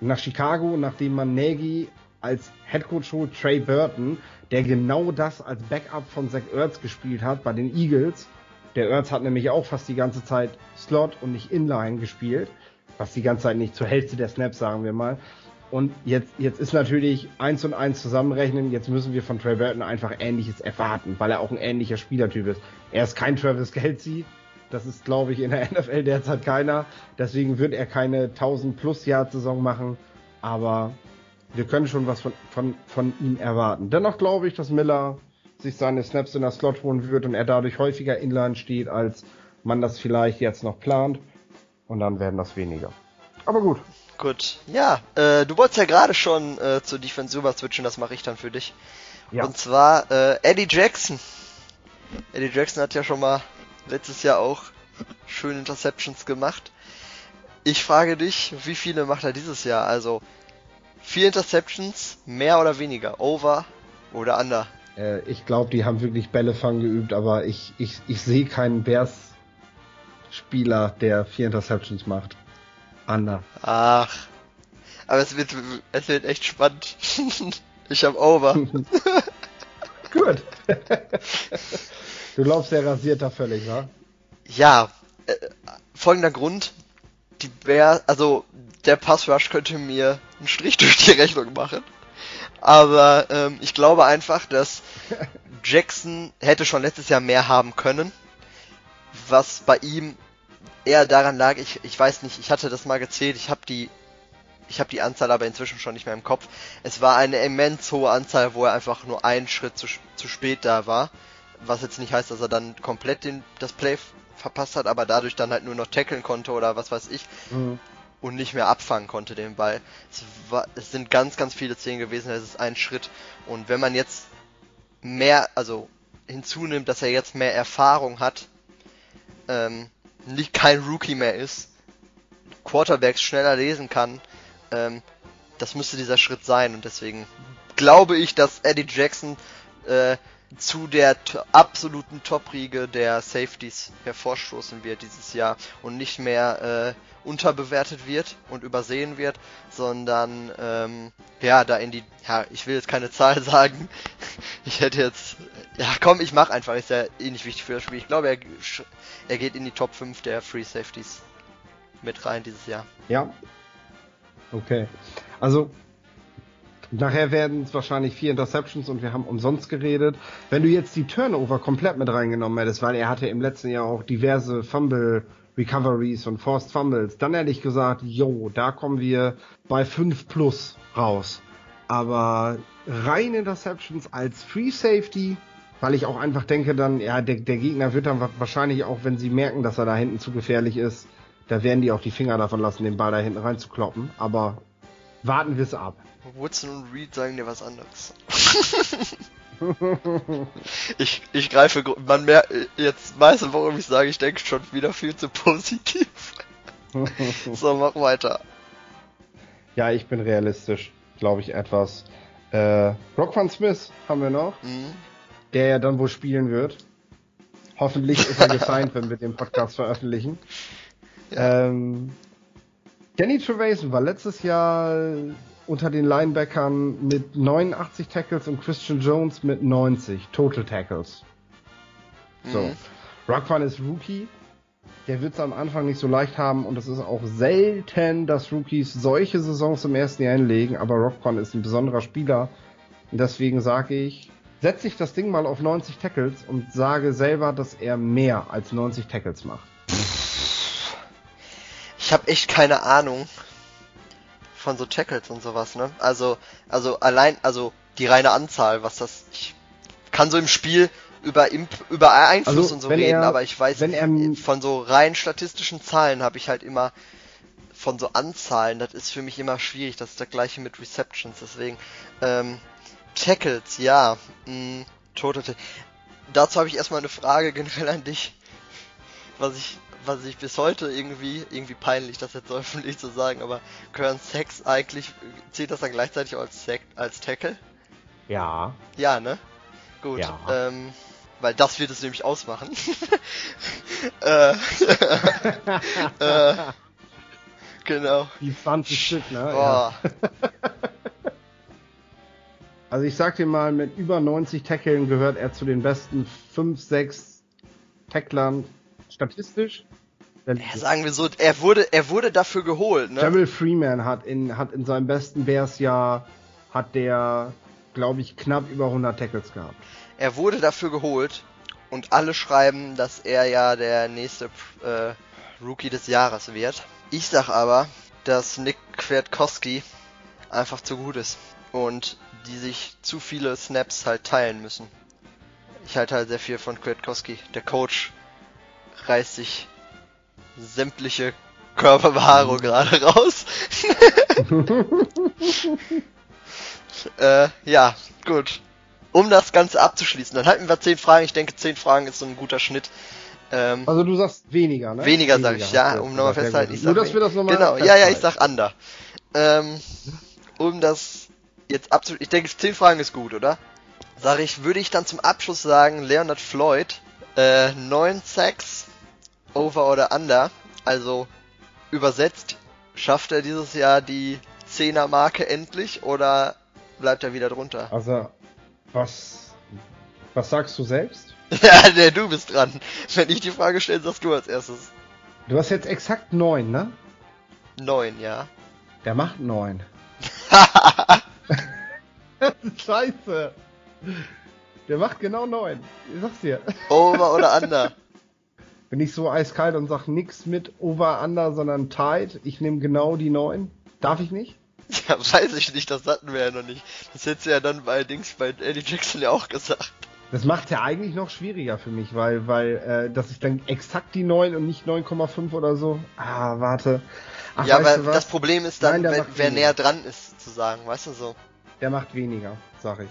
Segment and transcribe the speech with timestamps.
[0.00, 1.88] nach Chicago, nachdem man Nagy
[2.22, 4.16] als Headcoach holt, Trey Burton,
[4.50, 8.28] der genau das als Backup von Zach Ertz gespielt hat bei den Eagles.
[8.74, 12.48] Der Ertz hat nämlich auch fast die ganze Zeit Slot und nicht Inline gespielt
[13.02, 15.18] fast die ganze Zeit nicht, zur Hälfte der Snaps, sagen wir mal.
[15.72, 18.70] Und jetzt, jetzt ist natürlich eins und eins zusammenrechnen.
[18.70, 22.46] Jetzt müssen wir von Trey Burton einfach Ähnliches erwarten, weil er auch ein ähnlicher Spielertyp
[22.46, 22.60] ist.
[22.92, 24.24] Er ist kein Travis Kelsey.
[24.70, 26.84] Das ist, glaube ich, in der NFL derzeit keiner.
[27.18, 29.96] Deswegen wird er keine 1000 plus Jahr Saison machen.
[30.42, 30.92] Aber
[31.54, 33.88] wir können schon was von, von, von ihm erwarten.
[33.90, 35.18] Dennoch glaube ich, dass Miller
[35.62, 39.24] sich seine Snaps in der Slot holen wird und er dadurch häufiger inline steht, als
[39.62, 41.20] man das vielleicht jetzt noch plant
[41.86, 42.92] und dann werden das weniger.
[43.46, 43.80] Aber gut.
[44.18, 44.58] Gut.
[44.66, 48.22] Ja, äh, du wolltest ja gerade schon äh, zur Defense rüber switchen, das mache ich
[48.22, 48.72] dann für dich.
[49.30, 49.44] Ja.
[49.44, 51.18] Und zwar äh, Eddie Jackson.
[52.32, 53.40] Eddie Jackson hat ja schon mal
[53.88, 54.62] letztes Jahr auch
[55.26, 56.70] schöne Interceptions gemacht.
[57.64, 59.86] Ich frage dich, wie viele macht er dieses Jahr?
[59.86, 60.20] Also
[61.00, 63.64] vier Interceptions, mehr oder weniger, over
[64.12, 64.66] oder under?
[64.96, 68.82] Äh, ich glaube, die haben wirklich Bälle fangen geübt, aber ich, ich, ich sehe keinen
[68.82, 69.12] Bears
[70.30, 72.36] Spieler, der vier Interceptions macht.
[73.06, 73.42] Ander.
[73.60, 74.26] Ach.
[75.06, 75.54] Aber es wird,
[75.92, 76.96] es wird echt spannend.
[77.88, 78.54] ich hab Over.
[80.12, 80.42] Gut.
[82.36, 83.88] du glaubst, der rasiert da völlig, wa?
[84.48, 84.90] Ja.
[85.26, 85.34] Äh,
[85.94, 86.72] folgender Grund.
[87.42, 88.44] Die Bears, also
[88.84, 91.82] der Passrush könnte mir einen Strich durch die Rechnung machen.
[92.62, 94.80] Aber ähm, ich glaube einfach, dass
[95.62, 98.12] Jackson hätte schon letztes Jahr mehr haben können
[99.28, 100.16] was bei ihm
[100.84, 103.90] eher daran lag, ich, ich weiß nicht, ich hatte das mal gezählt, ich habe die
[104.68, 106.48] ich habe die Anzahl aber inzwischen schon nicht mehr im Kopf.
[106.82, 110.64] Es war eine immens hohe Anzahl, wo er einfach nur einen Schritt zu, zu spät
[110.64, 111.10] da war.
[111.60, 113.98] was jetzt nicht heißt, dass er dann komplett den, das Play
[114.36, 117.26] verpasst hat, aber dadurch dann halt nur noch tackeln konnte oder was weiß ich.
[117.50, 117.78] Mhm.
[118.22, 119.80] Und nicht mehr abfangen konnte den Ball.
[120.10, 123.10] Es, war, es sind ganz, ganz viele Szenen gewesen, es ist ein Schritt.
[123.46, 124.26] Und wenn man jetzt
[125.02, 125.88] mehr, also
[126.28, 128.46] hinzunimmt, dass er jetzt mehr Erfahrung hat,
[129.48, 129.90] ähm,
[130.24, 131.68] nicht kein Rookie mehr ist,
[132.64, 134.20] Quarterbacks schneller lesen kann,
[134.70, 135.02] ähm,
[135.58, 137.26] das müsste dieser Schritt sein und deswegen
[137.76, 139.36] glaube ich, dass Eddie Jackson
[139.86, 140.16] äh,
[140.58, 141.16] zu der
[141.52, 148.64] absoluten Top-Riege der Safeties hervorstoßen wird dieses Jahr und nicht mehr äh, unterbewertet wird und
[148.64, 149.38] übersehen wird,
[149.70, 153.88] sondern ähm, ja, da in die, ja, ich will jetzt keine Zahl sagen,
[154.64, 155.36] ich hätte jetzt,
[155.76, 157.98] ja komm, ich mach einfach, ist ja eh nicht wichtig für das Spiel.
[157.98, 158.38] Ich glaube, er,
[159.28, 161.22] er geht in die Top 5 der Free Safeties
[162.02, 162.84] mit rein dieses Jahr.
[163.08, 163.32] Ja.
[164.52, 164.86] Okay.
[165.40, 165.70] Also
[166.92, 170.14] Nachher werden es wahrscheinlich vier Interceptions und wir haben umsonst geredet.
[170.50, 173.86] Wenn du jetzt die Turnover komplett mit reingenommen hättest, weil er hatte im letzten Jahr
[173.86, 175.24] auch diverse Fumble
[175.56, 179.36] Recoveries und Forced Fumbles, dann hätte ich gesagt, yo, da kommen wir
[179.68, 181.40] bei 5 plus raus.
[181.88, 185.38] Aber rein Interceptions als Free Safety,
[185.80, 189.16] weil ich auch einfach denke dann, ja, der, der Gegner wird dann wahrscheinlich auch, wenn
[189.16, 191.06] sie merken, dass er da hinten zu gefährlich ist,
[191.48, 194.10] da werden die auch die Finger davon lassen, den Ball da hinten reinzukloppen.
[194.18, 194.58] Aber
[195.22, 195.96] warten wir es ab.
[196.34, 198.14] Woodson und Reed sagen dir was anderes.
[200.98, 205.16] ich, ich greife, man merkt jetzt meistens, warum ich sage, ich denke schon wieder viel
[205.16, 206.34] zu positiv.
[207.52, 208.40] so, mach weiter.
[209.76, 212.04] Ja, ich bin realistisch, glaube ich, etwas.
[212.50, 214.92] Äh, Rock Van Smith haben wir noch, mhm.
[215.54, 216.76] der ja dann wohl spielen wird.
[217.78, 220.38] Hoffentlich ist er gesigned, wenn wir den Podcast veröffentlichen.
[221.30, 221.68] Ja.
[221.68, 222.12] Ähm,
[223.16, 225.14] Danny Trevason war letztes Jahr
[225.66, 231.22] unter den Linebackern mit 89 Tackles und Christian Jones mit 90 Total Tackles.
[232.44, 232.62] So.
[232.62, 232.72] Mhm.
[233.28, 234.28] Rockwan ist Rookie.
[235.06, 238.50] Der wird es am Anfang nicht so leicht haben und es ist auch selten, dass
[238.50, 242.48] Rookies solche Saisons im ersten Jahr hinlegen, aber Rockwan ist ein besonderer Spieler.
[243.10, 244.30] Und deswegen sage ich,
[244.62, 248.72] setze ich das Ding mal auf 90 Tackles und sage selber, dass er mehr als
[248.72, 249.71] 90 Tackles macht.
[252.12, 253.26] Ich habe echt keine Ahnung
[254.54, 255.90] von so Tackles und sowas, ne?
[255.98, 256.36] Also,
[256.68, 259.54] also allein, also die reine Anzahl, was das, ich
[260.10, 260.90] kann so im Spiel
[261.22, 264.82] über Imp über Einfluss also, und so reden, er, aber ich weiß, er, von so
[264.82, 266.92] rein statistischen Zahlen habe ich halt immer
[267.72, 271.38] von so Anzahlen, das ist für mich immer schwierig, das ist das gleiche mit Receptions,
[271.40, 271.78] deswegen
[272.20, 272.60] ähm,
[273.14, 275.42] Tackles, ja, mh, mm, total.
[276.34, 278.34] Dazu habe ich erstmal eine Frage generell an dich,
[279.38, 283.42] was ich was ich bis heute irgendwie, irgendwie peinlich, das jetzt so öffentlich zu sagen,
[283.42, 283.60] aber
[283.92, 285.12] gehören Sex eigentlich,
[285.52, 287.56] zählt das dann gleichzeitig als, Sek als Tackle?
[288.28, 288.74] Ja.
[288.96, 289.38] Ja, ne?
[290.02, 290.20] Gut.
[290.20, 290.38] Ja.
[290.48, 290.92] Ähm,
[291.40, 292.70] weil das wird es nämlich ausmachen.
[294.20, 294.52] äh,
[296.20, 296.54] äh,
[297.84, 298.28] genau.
[298.40, 299.50] Die 20 Stück, ne?
[299.52, 299.94] Boah.
[300.02, 300.30] Ja.
[302.90, 306.80] also ich sag dir mal, mit über 90 Tackeln gehört er zu den besten 5,
[306.80, 307.42] 6
[308.08, 308.64] Tacklern
[309.14, 309.84] statistisch.
[310.46, 313.20] Ja, sagen wir so, er wurde, er wurde dafür geholt, ne?
[313.20, 316.26] Jamal Freeman hat in, hat in seinem besten Bears-Jahr,
[316.72, 317.52] hat der,
[317.94, 319.76] glaube ich, knapp über 100 Tackles gehabt.
[320.18, 321.44] Er wurde dafür geholt
[321.90, 324.46] und alle schreiben, dass er ja der nächste
[324.82, 325.14] äh,
[325.64, 326.84] Rookie des Jahres wird.
[327.10, 327.86] Ich sag aber,
[328.24, 329.82] dass Nick Kwiatkowski
[330.50, 331.38] einfach zu gut ist
[331.70, 334.88] und die sich zu viele Snaps halt teilen müssen.
[335.86, 337.38] Ich halte halt sehr viel von Kwiatkowski.
[337.54, 338.12] Der Coach
[339.06, 339.68] reißt sich
[340.58, 341.32] sämtliche
[341.76, 342.60] Körperbehaarung mhm.
[342.60, 343.44] gerade raus.
[347.18, 347.94] äh, ja,
[348.26, 348.60] gut.
[349.12, 351.24] Um das Ganze abzuschließen, dann halten wir 10 Fragen.
[351.24, 352.90] Ich denke, 10 Fragen ist so ein guter Schnitt.
[353.50, 355.04] Ähm, also du sagst weniger, ne?
[355.04, 356.72] Weniger, weniger sag ich, ja, um nochmal festzuhalten.
[356.72, 358.72] Ich Nur, dass wir das nochmal Genau, ja, ja, ich sag under.
[359.34, 359.78] Ähm,
[360.58, 361.28] um das
[361.68, 363.58] jetzt abzuschließen, ich denke, 10 Fragen ist gut, oder?
[364.18, 367.00] Sag ich, würde ich dann zum Abschluss sagen, Leonard Floyd,
[367.36, 368.86] äh, 9 Sacks,
[369.54, 370.50] Over oder Under.
[370.84, 371.26] Also
[371.90, 372.56] übersetzt,
[372.94, 374.38] schafft er dieses Jahr die
[374.68, 376.56] 10er Marke endlich oder
[376.98, 377.88] bleibt er wieder drunter?
[377.90, 378.30] Also,
[378.92, 379.54] was,
[380.34, 381.34] was sagst du selbst?
[381.62, 382.72] ja, der, du bist dran.
[383.14, 384.90] Wenn ich die Frage stelle, sagst du als erstes.
[385.48, 386.90] Du hast jetzt exakt 9, ne?
[387.80, 388.48] 9, ja.
[389.04, 389.82] Der macht 9.
[392.76, 393.52] Scheiße.
[394.88, 395.80] Der macht genau 9.
[396.14, 396.60] Ich sag's dir.
[396.88, 397.92] Over oder Under?
[398.92, 402.40] Bin ich so eiskalt und sag nix mit Over Under, sondern Tight.
[402.44, 403.70] Ich nehme genau die 9.
[404.02, 404.58] Darf ich nicht?
[405.08, 406.84] Ja, weiß ich nicht, das hatten wir ja noch nicht.
[407.14, 409.94] Das hättest du ja dann bei Dings bei Eddie Jackson ja auch gesagt.
[410.30, 414.14] Das macht ja eigentlich noch schwieriger für mich, weil, weil, äh, dass ich dann exakt
[414.14, 415.98] die 9 und nicht 9,5 oder so.
[416.18, 417.00] Ah, warte.
[417.56, 420.82] Ach, ja, aber das Problem ist dann, Nein, wenn, wer näher dran ist, zu sagen,
[420.84, 421.34] weißt du so.
[421.80, 423.10] Der macht weniger, sag ich.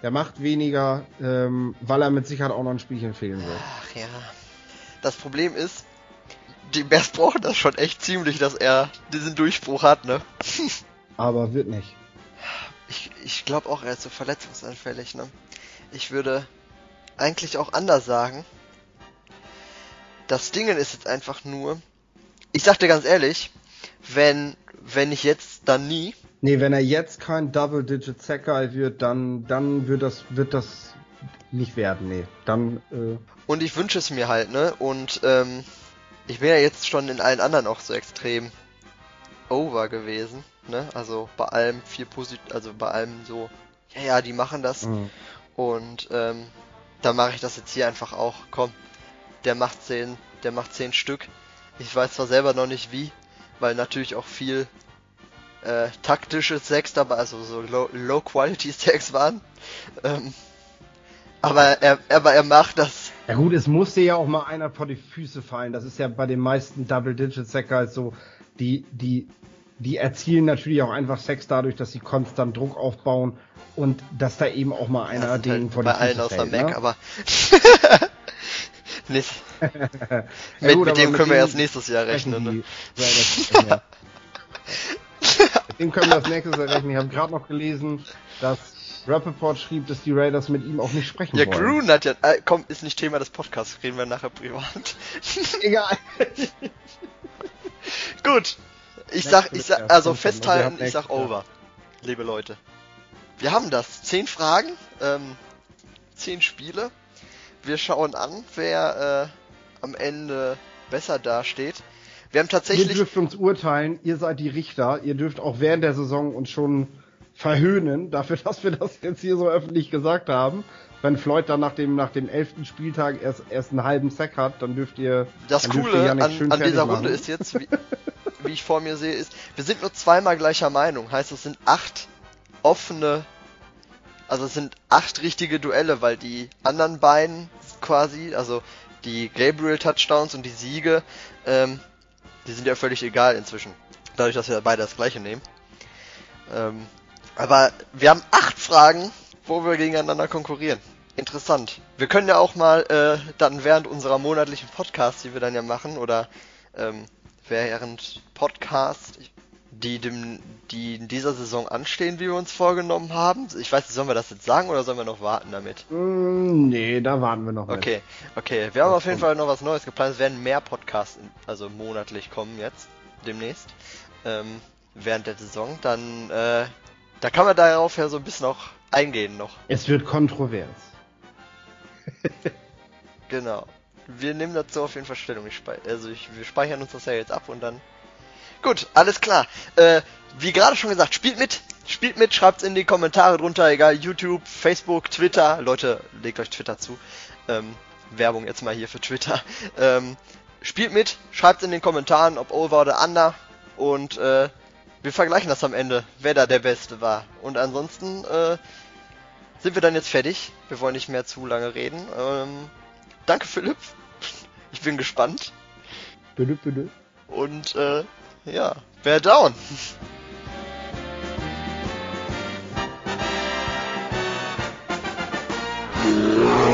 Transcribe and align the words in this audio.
Der 0.00 0.12
macht 0.12 0.40
weniger, 0.40 1.02
ähm, 1.20 1.74
weil 1.80 2.02
er 2.02 2.10
mit 2.10 2.28
Sicherheit 2.28 2.52
auch 2.52 2.62
noch 2.62 2.70
ein 2.70 2.78
Spielchen 2.78 3.14
fehlen 3.14 3.40
wird. 3.40 3.58
Ach 3.82 3.96
ja. 3.96 4.06
Das 5.02 5.16
Problem 5.16 5.54
ist, 5.54 5.84
die 6.74 6.82
Bears 6.82 7.08
brauchen 7.08 7.40
das 7.40 7.56
schon 7.56 7.76
echt 7.76 8.02
ziemlich, 8.02 8.38
dass 8.38 8.54
er 8.54 8.90
diesen 9.12 9.34
Durchbruch 9.34 9.82
hat, 9.82 10.04
ne? 10.04 10.20
Aber 11.16 11.54
wird 11.54 11.68
nicht. 11.68 11.94
Ich, 12.88 13.10
ich 13.24 13.44
glaube 13.44 13.68
auch, 13.68 13.82
er 13.82 13.92
ist 13.92 14.02
so 14.02 14.08
verletzungsanfällig, 14.08 15.14
ne? 15.14 15.28
Ich 15.92 16.10
würde 16.10 16.46
eigentlich 17.16 17.56
auch 17.56 17.72
anders 17.72 18.04
sagen. 18.04 18.44
Das 20.26 20.50
Ding 20.50 20.68
ist 20.68 20.92
jetzt 20.92 21.06
einfach 21.06 21.44
nur, 21.44 21.80
ich 22.52 22.62
sag 22.62 22.78
dir 22.78 22.88
ganz 22.88 23.04
ehrlich, 23.04 23.50
wenn, 24.14 24.56
wenn 24.80 25.12
ich 25.12 25.24
jetzt, 25.24 25.62
dann 25.64 25.88
nie. 25.88 26.14
Nee, 26.40 26.60
wenn 26.60 26.72
er 26.72 26.80
jetzt 26.80 27.20
kein 27.20 27.50
Double-Digit 27.50 28.22
Sacker 28.22 28.72
wird, 28.72 29.02
dann, 29.02 29.46
dann 29.46 29.88
wird 29.88 30.02
das, 30.02 30.24
wird 30.30 30.54
das 30.54 30.94
nicht 31.50 31.76
werden, 31.76 32.08
nee. 32.08 32.26
Dann, 32.44 32.82
äh 32.90 33.18
Und 33.46 33.62
ich 33.62 33.76
wünsche 33.76 33.98
es 33.98 34.10
mir 34.10 34.28
halt, 34.28 34.50
ne? 34.50 34.74
Und, 34.78 35.20
ähm, 35.24 35.64
ich 36.26 36.40
bin 36.40 36.48
ja 36.50 36.56
jetzt 36.56 36.88
schon 36.88 37.08
in 37.08 37.20
allen 37.20 37.40
anderen 37.40 37.66
auch 37.66 37.80
so 37.80 37.94
extrem 37.94 38.50
over 39.48 39.88
gewesen, 39.88 40.44
ne? 40.68 40.88
Also 40.94 41.28
bei 41.36 41.46
allem 41.46 41.82
viel 41.82 42.06
positiv, 42.06 42.40
also 42.52 42.72
bei 42.74 42.90
allem 42.90 43.24
so, 43.26 43.48
ja, 43.94 44.02
ja, 44.02 44.22
die 44.22 44.32
machen 44.32 44.62
das. 44.62 44.84
Mhm. 44.84 45.10
Und 45.56 46.08
ähm, 46.10 46.46
da 47.02 47.12
mache 47.12 47.34
ich 47.34 47.40
das 47.40 47.56
jetzt 47.56 47.72
hier 47.72 47.88
einfach 47.88 48.12
auch. 48.12 48.34
Komm, 48.50 48.72
der 49.44 49.54
macht 49.54 49.82
zehn, 49.82 50.16
der 50.42 50.52
macht 50.52 50.74
zehn 50.74 50.92
Stück. 50.92 51.28
Ich 51.78 51.94
weiß 51.94 52.14
zwar 52.14 52.26
selber 52.26 52.54
noch 52.54 52.66
nicht 52.66 52.92
wie, 52.92 53.10
weil 53.60 53.74
natürlich 53.74 54.14
auch 54.14 54.26
viel 54.26 54.66
äh, 55.62 55.88
taktische 56.02 56.58
Sex 56.58 56.92
dabei, 56.92 57.16
also 57.16 57.42
so 57.42 57.62
Low-Quality-Sex 57.92 59.12
waren. 59.12 59.40
Ähm, 60.04 60.34
aber 61.42 61.82
er, 61.82 61.98
aber 62.08 62.32
er 62.32 62.42
macht 62.42 62.78
das. 62.78 63.12
Ja 63.26 63.34
gut, 63.34 63.52
es 63.52 63.66
musste 63.66 64.00
ja 64.00 64.16
auch 64.16 64.26
mal 64.26 64.44
einer 64.44 64.70
vor 64.70 64.86
die 64.86 64.96
Füße 64.96 65.42
fallen. 65.42 65.72
Das 65.72 65.84
ist 65.84 65.98
ja 65.98 66.08
bei 66.08 66.26
den 66.26 66.40
meisten 66.40 66.86
Double-Digit-Sacker 66.86 67.76
halt 67.76 67.92
so, 67.92 68.14
die, 68.58 68.84
die, 68.90 69.28
die 69.78 69.96
erzielen 69.98 70.46
natürlich 70.46 70.82
auch 70.82 70.90
einfach 70.90 71.18
Sex 71.18 71.46
dadurch, 71.46 71.76
dass 71.76 71.92
sie 71.92 72.00
konstant 72.00 72.56
Druck 72.56 72.76
aufbauen 72.76 73.36
und 73.76 74.02
dass 74.18 74.38
da 74.38 74.46
eben 74.46 74.72
auch 74.72 74.88
mal 74.88 75.06
einer 75.06 75.26
ja, 75.26 75.38
den 75.38 75.52
halt 75.52 75.72
von 75.72 75.84
Bei 75.84 75.94
allen 75.94 76.18
außer 76.18 76.46
Mac, 76.46 76.66
ne? 76.66 76.76
aber 76.76 76.96
nicht. 79.08 79.30
ja, 79.60 80.24
mit, 80.60 80.74
gut, 80.74 80.86
mit 80.86 80.96
dem 80.96 81.12
können 81.12 81.30
wir 81.30 81.36
erst 81.36 81.54
nächstes 81.54 81.86
Jahr 81.86 82.06
rechnen. 82.06 82.42
Ne? 82.42 82.62
ja, 82.96 83.06
mit 85.68 85.78
dem 85.78 85.92
können 85.92 86.10
wir 86.10 86.16
erst 86.16 86.28
nächstes 86.28 86.56
Jahr 86.56 86.68
rechnen. 86.68 86.90
Ich 86.90 86.96
habe 86.96 87.08
gerade 87.08 87.32
noch 87.32 87.46
gelesen, 87.46 88.04
dass 88.40 88.58
Rappaport 89.08 89.58
schrieb, 89.58 89.86
dass 89.86 90.02
die 90.02 90.12
Raiders 90.12 90.48
mit 90.48 90.64
ihm 90.64 90.80
auch 90.80 90.92
nicht 90.92 91.08
sprechen 91.08 91.36
ja, 91.36 91.46
wollen. 91.46 91.56
Ja, 91.56 91.70
Grun 91.70 91.88
hat 91.88 92.04
ja. 92.04 92.12
Äh, 92.22 92.40
komm, 92.44 92.64
ist 92.68 92.82
nicht 92.82 92.98
Thema 92.98 93.18
des 93.18 93.30
Podcasts. 93.30 93.78
Reden 93.82 93.96
wir 93.96 94.06
nachher 94.06 94.30
privat. 94.30 94.96
Egal. 95.62 95.96
Gut. 98.22 98.56
Ich 99.10 99.24
sag, 99.24 99.52
ich 99.52 99.64
sag, 99.64 99.90
also 99.90 100.14
festhalten, 100.14 100.82
ich 100.84 100.92
sag 100.92 101.08
over. 101.08 101.44
Liebe 102.02 102.22
Leute. 102.22 102.56
Wir 103.38 103.52
haben 103.52 103.70
das. 103.70 104.02
Zehn 104.02 104.26
Fragen, 104.26 104.68
ähm, 105.00 105.36
zehn 106.14 106.42
Spiele. 106.42 106.90
Wir 107.62 107.78
schauen 107.78 108.14
an, 108.14 108.44
wer 108.54 109.30
äh, 109.32 109.84
am 109.84 109.94
Ende 109.94 110.56
besser 110.90 111.18
dasteht. 111.18 111.82
Wir 112.30 112.40
haben 112.40 112.48
tatsächlich. 112.48 112.88
Ihr 112.88 112.94
dürft 112.94 113.16
uns 113.16 113.34
urteilen, 113.34 113.98
ihr 114.02 114.16
seid 114.16 114.40
die 114.40 114.48
Richter. 114.48 115.02
Ihr 115.02 115.14
dürft 115.14 115.40
auch 115.40 115.60
während 115.60 115.82
der 115.82 115.94
Saison 115.94 116.34
uns 116.34 116.50
schon 116.50 116.88
verhöhnen, 117.38 118.10
dafür, 118.10 118.36
dass 118.44 118.64
wir 118.64 118.72
das 118.72 118.98
jetzt 119.00 119.20
hier 119.20 119.36
so 119.36 119.48
öffentlich 119.48 119.90
gesagt 119.90 120.28
haben. 120.28 120.64
Wenn 121.00 121.16
Floyd 121.16 121.48
dann 121.48 121.60
nach 121.60 121.76
dem, 121.76 121.94
nach 121.94 122.10
dem 122.10 122.28
elften 122.28 122.64
Spieltag 122.64 123.22
erst, 123.22 123.42
erst 123.50 123.70
einen 123.70 123.84
halben 123.84 124.10
Sack 124.10 124.36
hat, 124.36 124.60
dann 124.60 124.74
dürft 124.74 124.98
ihr. 124.98 125.28
Das 125.46 125.68
Coole 125.68 126.10
an, 126.10 126.20
an 126.20 126.60
dieser 126.60 126.86
machen. 126.86 126.96
Runde 126.96 127.10
ist 127.10 127.28
jetzt, 127.28 127.54
wie, 127.54 127.68
wie 128.42 128.50
ich 128.50 128.64
vor 128.64 128.80
mir 128.80 128.96
sehe, 128.96 129.12
ist, 129.12 129.32
wir 129.54 129.62
sind 129.62 129.80
nur 129.80 129.92
zweimal 129.92 130.36
gleicher 130.36 130.70
Meinung. 130.70 131.12
Heißt, 131.12 131.30
es 131.30 131.44
sind 131.44 131.56
acht 131.64 132.08
offene, 132.64 133.24
also 134.26 134.46
es 134.46 134.54
sind 134.54 134.74
acht 134.88 135.22
richtige 135.22 135.60
Duelle, 135.60 136.02
weil 136.02 136.16
die 136.16 136.50
anderen 136.64 136.98
beiden 136.98 137.48
quasi, 137.80 138.34
also 138.34 138.60
die 139.04 139.28
Gabriel 139.28 139.78
Touchdowns 139.78 140.34
und 140.34 140.44
die 140.44 140.50
Siege, 140.50 141.04
ähm, 141.46 141.78
die 142.48 142.52
sind 142.52 142.66
ja 142.66 142.74
völlig 142.74 143.04
egal 143.04 143.36
inzwischen. 143.36 143.72
Dadurch, 144.16 144.34
dass 144.34 144.48
wir 144.48 144.60
beide 144.60 144.82
das 144.82 144.96
gleiche 144.96 145.20
nehmen. 145.20 145.40
Ähm, 146.52 146.84
aber 147.38 147.72
wir 147.92 148.10
haben 148.10 148.22
acht 148.30 148.58
Fragen, 148.58 149.10
wo 149.46 149.64
wir 149.64 149.76
gegeneinander 149.76 150.28
konkurrieren. 150.28 150.78
Interessant. 151.16 151.80
Wir 151.96 152.06
können 152.06 152.28
ja 152.28 152.36
auch 152.36 152.54
mal 152.54 152.82
äh, 152.90 153.32
dann 153.38 153.64
während 153.64 153.86
unserer 153.86 154.18
monatlichen 154.18 154.68
Podcasts, 154.68 155.22
die 155.22 155.32
wir 155.32 155.40
dann 155.40 155.54
ja 155.54 155.62
machen, 155.62 155.96
oder 155.96 156.28
ähm, 156.76 157.06
während 157.48 158.22
Podcast, 158.34 159.18
die, 159.70 159.98
dem, 159.98 160.40
die 160.70 160.96
in 160.96 161.08
dieser 161.08 161.32
Saison 161.32 161.68
anstehen, 161.68 162.18
wie 162.18 162.26
wir 162.26 162.34
uns 162.34 162.52
vorgenommen 162.52 163.12
haben. 163.14 163.46
Ich 163.58 163.70
weiß 163.70 163.84
nicht, 163.84 163.94
sollen 163.94 164.08
wir 164.08 164.14
das 164.14 164.30
jetzt 164.30 164.44
sagen 164.44 164.68
oder 164.68 164.82
sollen 164.82 164.98
wir 164.98 165.04
noch 165.04 165.20
warten 165.20 165.50
damit? 165.52 165.86
Mm, 165.90 166.68
nee, 166.68 167.00
da 167.00 167.20
warten 167.20 167.44
wir 167.44 167.52
noch. 167.52 167.68
Okay, 167.68 168.02
mit. 168.24 168.36
okay. 168.36 168.70
Wir 168.72 168.84
haben 168.84 168.92
auf 168.92 169.04
jeden 169.04 169.18
Fall 169.18 169.36
noch 169.36 169.46
was 169.46 169.60
Neues 169.60 169.84
geplant. 169.84 170.14
Es 170.14 170.18
werden 170.18 170.42
mehr 170.42 170.60
Podcasts, 170.60 171.18
also 171.46 171.68
monatlich 171.68 172.30
kommen 172.30 172.58
jetzt, 172.58 172.88
demnächst, 173.26 173.68
ähm, 174.24 174.60
während 174.94 175.26
der 175.26 175.36
Saison. 175.36 175.78
Dann, 175.82 176.30
äh, 176.30 176.64
da 177.20 177.30
kann 177.30 177.46
man 177.46 177.56
darauf 177.56 177.96
ja 177.96 178.08
so 178.08 178.16
ein 178.18 178.24
bisschen 178.24 178.46
noch 178.46 178.70
eingehen 178.90 179.36
noch. 179.36 179.56
Es 179.68 179.88
wird 179.88 180.04
kontrovers. 180.04 180.68
genau. 183.28 183.66
Wir 184.06 184.34
nehmen 184.34 184.54
dazu 184.54 184.82
auf 184.82 184.94
jeden 184.94 185.06
Fall 185.06 185.16
Stellung. 185.16 185.46
Ich 185.46 185.62
also 185.86 186.08
ich, 186.08 186.30
wir 186.34 186.44
speichern 186.44 186.80
uns 186.80 186.92
das 186.92 187.04
ja 187.04 187.12
jetzt 187.12 187.32
ab 187.32 187.48
und 187.48 187.60
dann 187.60 187.80
Gut, 188.62 188.86
alles 188.94 189.20
klar. 189.20 189.46
Äh, 189.76 190.02
wie 190.38 190.52
gerade 190.52 190.76
schon 190.76 190.90
gesagt, 190.90 191.14
spielt 191.14 191.38
mit. 191.38 191.60
Spielt 191.86 192.18
mit, 192.18 192.34
schreibt's 192.34 192.62
in 192.62 192.74
die 192.74 192.84
Kommentare 192.84 193.38
drunter, 193.38 193.70
egal, 193.70 193.94
YouTube, 193.94 194.46
Facebook, 194.46 195.10
Twitter. 195.10 195.62
Leute, 195.62 196.00
legt 196.22 196.38
euch 196.38 196.50
Twitter 196.50 196.76
zu. 196.76 196.98
Ähm, 197.48 197.74
Werbung 198.10 198.46
jetzt 198.46 198.62
mal 198.62 198.74
hier 198.74 198.88
für 198.88 199.00
Twitter. 199.00 199.42
Ähm, 199.78 200.16
spielt 200.60 200.92
mit, 200.92 201.16
schreibt's 201.30 201.62
in 201.62 201.70
den 201.70 201.80
Kommentaren, 201.80 202.36
ob 202.36 202.50
Over 202.50 202.82
oder 202.82 203.02
Under. 203.02 203.34
Und 203.76 204.18
äh, 204.18 204.48
wir 205.02 205.12
vergleichen 205.12 205.48
das 205.48 205.64
am 205.64 205.74
Ende, 205.74 206.04
wer 206.18 206.34
da 206.34 206.46
der 206.46 206.58
Beste 206.58 207.00
war. 207.00 207.24
Und 207.42 207.56
ansonsten 207.56 208.24
äh, 208.24 208.56
sind 209.60 209.74
wir 209.74 209.82
dann 209.82 209.94
jetzt 209.94 210.08
fertig. 210.08 210.52
Wir 210.68 210.80
wollen 210.80 210.94
nicht 210.94 211.08
mehr 211.08 211.24
zu 211.24 211.46
lange 211.46 211.74
reden. 211.74 212.00
Ähm, 212.18 212.70
danke, 213.26 213.46
Philipp. 213.46 213.76
Ich 214.70 214.82
bin 214.82 214.98
gespannt. 214.98 215.54
Bitte, 216.36 216.58
bitte. 216.62 216.90
Und 217.26 217.74
äh, 217.74 218.04
ja, 218.44 218.76
Bear 219.02 219.18
Down. 219.18 219.54